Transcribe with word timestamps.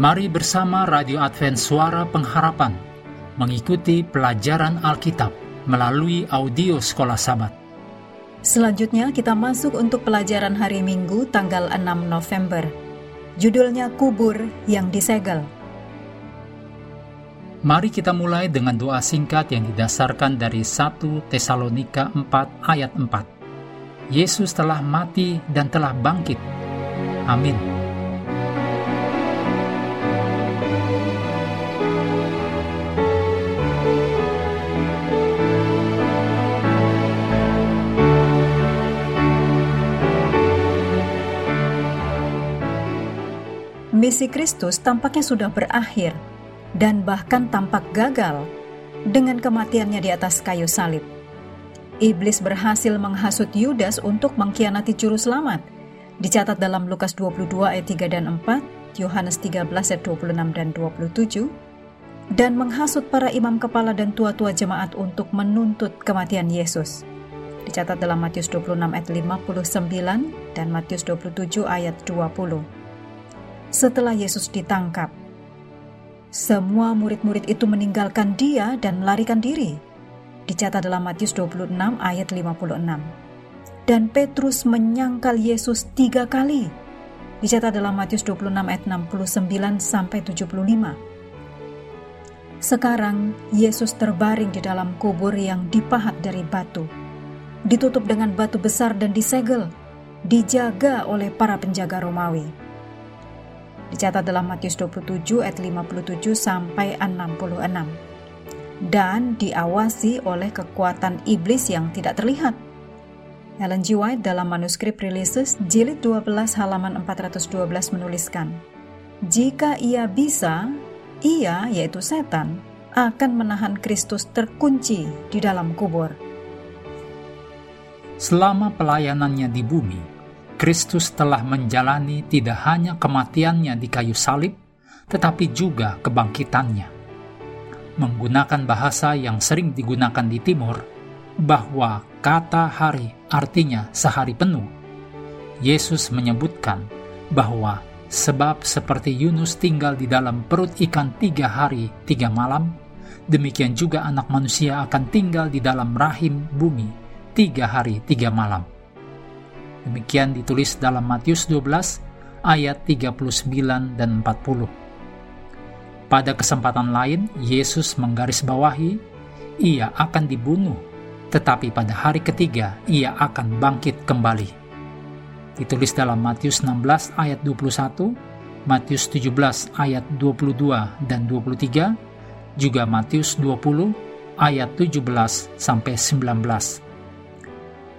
Mari 0.00 0.32
bersama 0.32 0.88
Radio 0.88 1.20
Advent 1.20 1.60
Suara 1.60 2.08
Pengharapan 2.08 2.72
mengikuti 3.36 4.00
pelajaran 4.00 4.80
Alkitab 4.80 5.28
melalui 5.68 6.24
audio 6.32 6.80
Sekolah 6.80 7.20
Sabat. 7.20 7.52
Selanjutnya 8.40 9.12
kita 9.12 9.36
masuk 9.36 9.76
untuk 9.76 10.00
pelajaran 10.08 10.56
hari 10.56 10.80
Minggu 10.80 11.28
tanggal 11.28 11.68
6 11.68 11.84
November. 12.08 12.64
Judulnya 13.36 13.92
Kubur 13.92 14.40
yang 14.64 14.88
Disegel. 14.88 15.44
Mari 17.60 17.92
kita 17.92 18.16
mulai 18.16 18.48
dengan 18.48 18.80
doa 18.80 19.04
singkat 19.04 19.52
yang 19.52 19.68
didasarkan 19.68 20.40
dari 20.40 20.64
1 20.64 21.28
Tesalonika 21.28 22.08
4 22.16 22.24
ayat 22.72 22.96
4. 22.96 24.16
Yesus 24.16 24.56
telah 24.56 24.80
mati 24.80 25.36
dan 25.52 25.68
telah 25.68 25.92
bangkit. 25.92 26.40
Amin. 27.28 27.79
Misi 43.90 44.30
Kristus 44.30 44.78
tampaknya 44.78 45.18
sudah 45.18 45.50
berakhir 45.50 46.14
dan 46.78 47.02
bahkan 47.02 47.50
tampak 47.50 47.82
gagal 47.90 48.46
dengan 49.02 49.42
kematiannya 49.42 49.98
di 49.98 50.14
atas 50.14 50.38
kayu 50.38 50.70
salib. 50.70 51.02
Iblis 51.98 52.38
berhasil 52.38 52.94
menghasut 52.94 53.50
Yudas 53.50 53.98
untuk 53.98 54.38
mengkhianati 54.38 54.94
juru 54.94 55.18
selamat. 55.18 55.58
Dicatat 56.22 56.62
dalam 56.62 56.86
Lukas 56.86 57.18
22 57.18 57.50
ayat 57.66 57.90
3 57.90 58.14
dan 58.14 58.38
4, 58.38 59.02
Yohanes 59.02 59.42
13 59.42 59.66
ayat 59.66 60.02
26 60.06 60.54
dan 60.54 60.70
27, 60.70 61.50
dan 62.38 62.54
menghasut 62.54 63.02
para 63.10 63.26
imam 63.34 63.58
kepala 63.58 63.90
dan 63.90 64.14
tua-tua 64.14 64.54
jemaat 64.54 64.94
untuk 64.94 65.34
menuntut 65.34 65.98
kematian 66.06 66.46
Yesus. 66.46 67.02
Dicatat 67.66 67.98
dalam 67.98 68.22
Matius 68.22 68.46
26 68.54 68.86
ayat 68.86 69.10
59 69.10 70.54
dan 70.54 70.66
Matius 70.70 71.02
27 71.02 71.66
ayat 71.66 71.98
20 72.06 72.79
setelah 73.70 74.12
Yesus 74.12 74.50
ditangkap. 74.50 75.08
Semua 76.30 76.94
murid-murid 76.94 77.50
itu 77.50 77.66
meninggalkan 77.66 78.38
dia 78.38 78.78
dan 78.78 79.02
melarikan 79.02 79.42
diri. 79.42 79.74
Dicatat 80.46 80.82
dalam 80.86 81.06
Matius 81.06 81.34
26 81.34 81.74
ayat 81.98 82.30
56. 82.30 83.86
Dan 83.86 84.06
Petrus 84.10 84.62
menyangkal 84.62 85.34
Yesus 85.38 85.90
tiga 85.98 86.26
kali. 86.30 86.70
Dicatat 87.42 87.74
dalam 87.74 87.98
Matius 87.98 88.22
26 88.22 88.46
ayat 88.46 88.86
69 88.86 89.82
sampai 89.82 90.18
75. 90.22 90.94
Sekarang 92.60 93.32
Yesus 93.50 93.96
terbaring 93.96 94.52
di 94.52 94.60
dalam 94.60 94.94
kubur 95.00 95.32
yang 95.34 95.66
dipahat 95.72 96.14
dari 96.22 96.44
batu. 96.46 96.84
Ditutup 97.66 98.06
dengan 98.06 98.30
batu 98.36 98.60
besar 98.60 98.94
dan 98.94 99.10
disegel, 99.16 99.66
dijaga 100.22 101.08
oleh 101.08 101.32
para 101.32 101.56
penjaga 101.56 102.04
Romawi 102.04 102.59
dicatat 103.90 104.22
dalam 104.24 104.48
Matius 104.48 104.78
27 104.78 105.42
ayat 105.42 105.58
57 105.58 106.32
sampai 106.34 106.96
66 106.96 108.10
dan 108.88 109.36
diawasi 109.36 110.24
oleh 110.24 110.48
kekuatan 110.48 111.20
iblis 111.28 111.68
yang 111.68 111.92
tidak 111.92 112.16
terlihat. 112.16 112.56
Ellen 113.60 113.84
G. 113.84 113.92
White 113.92 114.24
dalam 114.24 114.48
manuskrip 114.48 115.04
Releases 115.04 115.60
jilid 115.68 116.00
12 116.00 116.24
halaman 116.56 116.96
412 117.04 117.92
menuliskan, 117.92 118.56
Jika 119.20 119.76
ia 119.76 120.08
bisa, 120.08 120.72
ia, 121.20 121.68
yaitu 121.68 122.00
setan, 122.00 122.56
akan 122.96 123.30
menahan 123.36 123.76
Kristus 123.76 124.24
terkunci 124.32 125.04
di 125.28 125.38
dalam 125.44 125.76
kubur. 125.76 126.16
Selama 128.16 128.72
pelayanannya 128.72 129.52
di 129.52 129.60
bumi, 129.60 130.00
Kristus 130.60 131.16
telah 131.16 131.40
menjalani 131.40 132.20
tidak 132.28 132.68
hanya 132.68 133.00
kematiannya 133.00 133.80
di 133.80 133.88
kayu 133.88 134.12
salib, 134.12 134.52
tetapi 135.08 135.56
juga 135.56 135.96
kebangkitannya. 136.04 136.84
Menggunakan 137.96 138.68
bahasa 138.68 139.16
yang 139.16 139.40
sering 139.40 139.72
digunakan 139.72 140.20
di 140.28 140.36
Timur, 140.36 140.76
bahwa 141.40 142.04
kata 142.20 142.68
hari 142.68 143.08
artinya 143.32 143.88
sehari 143.88 144.36
penuh. 144.36 144.68
Yesus 145.64 146.12
menyebutkan 146.12 146.84
bahwa 147.32 147.80
sebab 148.12 148.60
seperti 148.60 149.16
Yunus 149.16 149.56
tinggal 149.56 149.96
di 149.96 150.04
dalam 150.04 150.44
perut 150.44 150.76
ikan 150.76 151.16
tiga 151.16 151.48
hari 151.48 151.88
tiga 152.04 152.28
malam, 152.28 152.68
demikian 153.24 153.72
juga 153.72 154.04
anak 154.04 154.28
manusia 154.28 154.84
akan 154.84 155.08
tinggal 155.08 155.48
di 155.48 155.64
dalam 155.64 155.96
rahim 155.96 156.44
bumi 156.52 156.84
tiga 157.32 157.64
hari 157.64 158.04
tiga 158.04 158.28
malam. 158.28 158.79
Demikian 159.88 160.36
ditulis 160.36 160.76
dalam 160.76 161.08
Matius 161.08 161.48
12 161.48 162.00
ayat 162.44 162.84
39 162.84 163.96
dan 163.96 164.20
40. 164.20 164.68
Pada 166.10 166.34
kesempatan 166.34 166.90
lain, 166.90 167.30
Yesus 167.38 167.94
menggarisbawahi, 167.94 168.98
ia 169.62 169.94
akan 169.94 170.26
dibunuh, 170.26 170.76
tetapi 171.30 171.70
pada 171.70 171.94
hari 171.94 172.18
ketiga 172.18 172.74
ia 172.90 173.14
akan 173.14 173.62
bangkit 173.62 174.04
kembali. 174.04 174.50
Ditulis 175.54 175.94
dalam 175.94 176.18
Matius 176.18 176.66
16 176.66 177.14
ayat 177.14 177.40
21, 177.46 178.16
Matius 178.66 179.06
17 179.12 179.70
ayat 179.78 180.04
22 180.18 181.06
dan 181.06 181.24
23, 181.28 181.94
juga 182.58 182.82
Matius 182.84 183.38
20 183.38 183.94
ayat 184.40 184.68
17 184.74 185.04
sampai 185.60 185.94
19 185.94 186.89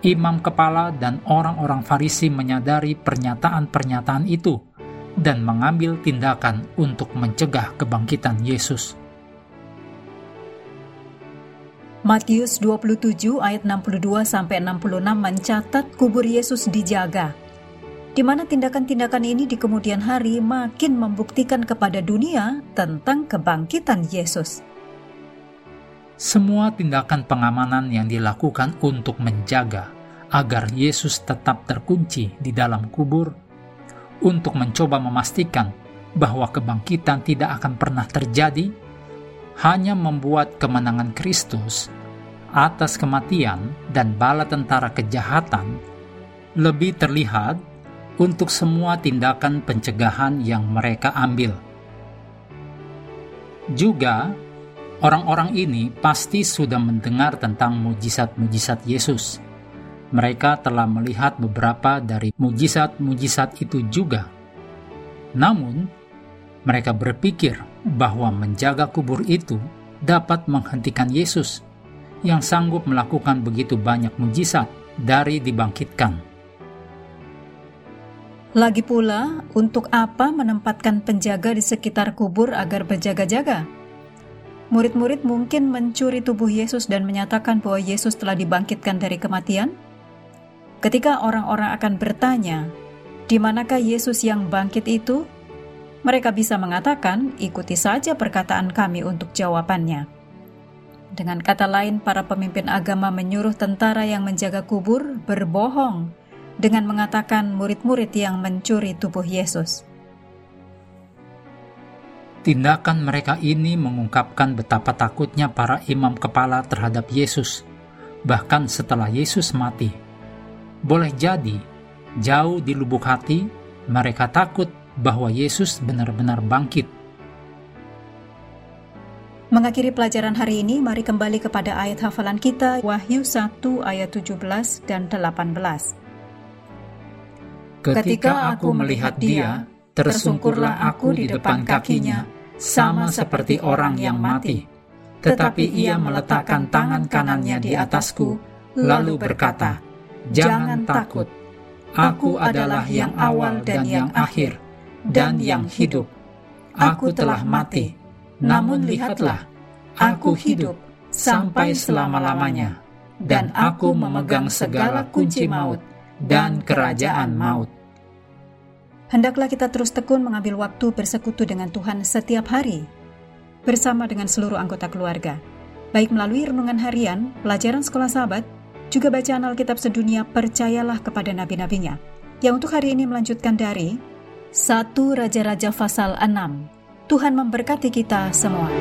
imam 0.01 0.41
kepala 0.41 0.89
dan 0.93 1.21
orang-orang 1.29 1.85
Farisi 1.85 2.27
menyadari 2.33 2.97
pernyataan-pernyataan 2.97 4.25
itu 4.25 4.57
dan 5.17 5.45
mengambil 5.45 5.99
tindakan 6.01 6.65
untuk 6.79 7.13
mencegah 7.13 7.75
kebangkitan 7.77 8.41
Yesus. 8.41 8.97
Matius 12.01 12.57
27 12.57 13.37
ayat 13.37 13.61
62 13.61 14.25
sampai 14.25 14.57
66 14.57 15.05
mencatat 15.05 15.85
kubur 15.93 16.25
Yesus 16.25 16.65
dijaga. 16.65 17.37
Di 18.11 18.25
mana 18.25 18.43
tindakan-tindakan 18.43 19.21
ini 19.21 19.45
di 19.45 19.53
kemudian 19.53 20.01
hari 20.01 20.41
makin 20.41 20.97
membuktikan 20.97 21.61
kepada 21.61 22.01
dunia 22.01 22.65
tentang 22.73 23.29
kebangkitan 23.29 24.09
Yesus. 24.09 24.65
Semua 26.21 26.69
tindakan 26.69 27.25
pengamanan 27.25 27.89
yang 27.89 28.05
dilakukan 28.05 28.77
untuk 28.85 29.17
menjaga 29.17 29.89
agar 30.29 30.69
Yesus 30.69 31.25
tetap 31.25 31.65
terkunci 31.65 32.37
di 32.37 32.53
dalam 32.53 32.93
kubur, 32.93 33.33
untuk 34.21 34.53
mencoba 34.53 35.01
memastikan 35.01 35.73
bahwa 36.13 36.45
kebangkitan 36.53 37.25
tidak 37.25 37.57
akan 37.57 37.73
pernah 37.73 38.05
terjadi, 38.05 38.69
hanya 39.65 39.97
membuat 39.97 40.61
kemenangan 40.61 41.09
Kristus 41.17 41.89
atas 42.53 43.01
kematian 43.01 43.73
dan 43.89 44.13
bala 44.13 44.45
tentara 44.45 44.93
kejahatan 44.93 45.81
lebih 46.53 47.01
terlihat 47.01 47.57
untuk 48.21 48.53
semua 48.53 48.93
tindakan 49.01 49.65
pencegahan 49.65 50.37
yang 50.45 50.69
mereka 50.69 51.17
ambil. 51.17 51.57
Juga, 53.73 54.29
Orang-orang 55.01 55.57
ini 55.57 55.89
pasti 55.89 56.45
sudah 56.45 56.77
mendengar 56.77 57.33
tentang 57.41 57.73
mujizat-mujizat 57.73 58.85
Yesus. 58.85 59.41
Mereka 60.13 60.61
telah 60.61 60.85
melihat 60.85 61.41
beberapa 61.41 61.97
dari 61.97 62.29
mujizat-mujizat 62.37 63.57
itu 63.65 63.81
juga. 63.89 64.29
Namun, 65.33 65.89
mereka 66.61 66.93
berpikir 66.93 67.57
bahwa 67.81 68.29
menjaga 68.29 68.85
kubur 68.93 69.25
itu 69.25 69.57
dapat 70.05 70.45
menghentikan 70.45 71.09
Yesus 71.09 71.65
yang 72.21 72.45
sanggup 72.45 72.85
melakukan 72.85 73.41
begitu 73.41 73.81
banyak 73.81 74.13
mujizat 74.21 74.69
dari 75.01 75.41
dibangkitkan. 75.41 76.21
Lagi 78.53 78.85
pula, 78.85 79.41
untuk 79.57 79.89
apa 79.89 80.29
menempatkan 80.29 81.01
penjaga 81.01 81.57
di 81.57 81.63
sekitar 81.65 82.13
kubur 82.13 82.53
agar 82.53 82.85
berjaga-jaga? 82.85 83.80
Murid-murid 84.71 85.27
mungkin 85.27 85.67
mencuri 85.67 86.23
tubuh 86.23 86.47
Yesus 86.47 86.87
dan 86.87 87.03
menyatakan 87.03 87.59
bahwa 87.59 87.75
Yesus 87.75 88.15
telah 88.15 88.39
dibangkitkan 88.39 89.03
dari 89.03 89.19
kematian? 89.19 89.75
Ketika 90.79 91.19
orang-orang 91.27 91.75
akan 91.75 91.99
bertanya, 91.99 92.71
"Di 93.27 93.35
manakah 93.35 93.83
Yesus 93.83 94.23
yang 94.23 94.47
bangkit 94.47 94.87
itu?" 94.87 95.27
Mereka 96.07 96.31
bisa 96.31 96.55
mengatakan, 96.55 97.35
"Ikuti 97.35 97.75
saja 97.75 98.15
perkataan 98.15 98.71
kami 98.71 99.03
untuk 99.03 99.35
jawabannya." 99.35 100.07
Dengan 101.11 101.43
kata 101.43 101.67
lain, 101.67 101.99
para 101.99 102.23
pemimpin 102.23 102.71
agama 102.71 103.11
menyuruh 103.11 103.51
tentara 103.51 104.07
yang 104.07 104.23
menjaga 104.23 104.63
kubur 104.63 105.19
berbohong 105.27 106.15
dengan 106.55 106.87
mengatakan 106.87 107.51
murid-murid 107.51 108.15
yang 108.15 108.39
mencuri 108.39 108.95
tubuh 108.95 109.27
Yesus. 109.27 109.83
Tindakan 112.41 113.05
mereka 113.05 113.37
ini 113.37 113.77
mengungkapkan 113.77 114.57
betapa 114.57 114.97
takutnya 114.97 115.53
para 115.53 115.85
imam 115.85 116.17
kepala 116.17 116.65
terhadap 116.65 117.05
Yesus, 117.13 117.61
bahkan 118.25 118.65
setelah 118.65 119.13
Yesus 119.13 119.53
mati. 119.53 119.93
Boleh 120.81 121.13
jadi, 121.13 121.61
jauh 122.17 122.57
di 122.57 122.73
lubuk 122.73 123.05
hati, 123.05 123.45
mereka 123.85 124.25
takut 124.25 124.73
bahwa 124.97 125.29
Yesus 125.29 125.77
benar-benar 125.85 126.41
bangkit. 126.41 126.89
Mengakhiri 129.53 129.93
pelajaran 129.93 130.33
hari 130.33 130.65
ini, 130.65 130.81
mari 130.81 131.05
kembali 131.05 131.43
kepada 131.45 131.77
ayat 131.77 132.01
hafalan 132.09 132.41
kita, 132.41 132.81
Wahyu 132.81 133.21
1 133.21 133.85
ayat 133.85 134.09
17 134.17 134.81
dan 134.89 135.05
18. 135.11 135.93
Ketika 137.85 138.55
aku 138.55 138.73
melihat 138.73 139.13
dia, 139.21 139.69
tersungkurlah 139.91 140.87
aku 140.87 141.11
di 141.11 141.27
depan 141.27 141.67
kakinya, 141.67 142.23
sama 142.55 143.09
seperti 143.09 143.59
orang 143.59 143.97
yang 143.97 144.21
mati. 144.21 144.63
Tetapi 145.21 145.65
ia 145.77 145.97
meletakkan 146.01 146.69
tangan 146.69 147.05
kanannya 147.05 147.57
di 147.61 147.71
atasku, 147.77 148.37
lalu 148.77 149.17
berkata, 149.17 149.77
"Jangan 150.29 150.85
takut, 150.85 151.27
aku 151.93 152.37
adalah 152.37 152.85
yang 152.87 153.13
awal 153.17 153.61
dan 153.61 153.85
yang 153.85 154.09
akhir, 154.15 154.57
dan 155.05 155.37
yang 155.37 155.65
hidup. 155.65 156.05
Aku 156.77 157.11
telah 157.11 157.43
mati, 157.43 157.93
namun 158.39 158.87
lihatlah, 158.87 159.45
aku 159.99 160.33
hidup 160.33 160.73
sampai 161.11 161.75
selama-lamanya, 161.75 162.79
dan 163.19 163.51
aku 163.53 163.91
memegang 163.91 164.47
segala 164.47 165.05
kunci 165.11 165.45
maut 165.45 165.77
dan 166.17 166.63
kerajaan 166.63 167.35
maut." 167.35 167.80
Hendaklah 169.11 169.51
kita 169.51 169.67
terus 169.67 169.91
tekun 169.91 170.23
mengambil 170.23 170.55
waktu 170.55 170.95
bersekutu 170.95 171.43
dengan 171.43 171.67
Tuhan 171.67 171.99
setiap 172.07 172.47
hari, 172.47 172.87
bersama 173.67 174.07
dengan 174.07 174.31
seluruh 174.31 174.55
anggota 174.55 174.87
keluarga, 174.87 175.35
baik 175.91 176.15
melalui 176.15 176.47
renungan 176.47 176.79
harian, 176.79 177.35
pelajaran 177.43 177.83
sekolah 177.83 178.07
sahabat, 178.07 178.47
juga 178.87 179.11
bacaan 179.11 179.43
Alkitab 179.43 179.75
sedunia 179.75 180.23
percayalah 180.23 181.03
kepada 181.03 181.35
nabi-nabinya, 181.35 181.99
yang 182.39 182.55
untuk 182.55 182.71
hari 182.71 182.95
ini 182.95 183.03
melanjutkan 183.03 183.59
dari 183.59 183.99
1 184.55 184.95
Raja-Raja 184.95 185.75
pasal 185.75 186.15
6. 186.15 187.11
Tuhan 187.11 187.35
memberkati 187.35 187.91
kita 187.91 188.31
semua. 188.31 188.71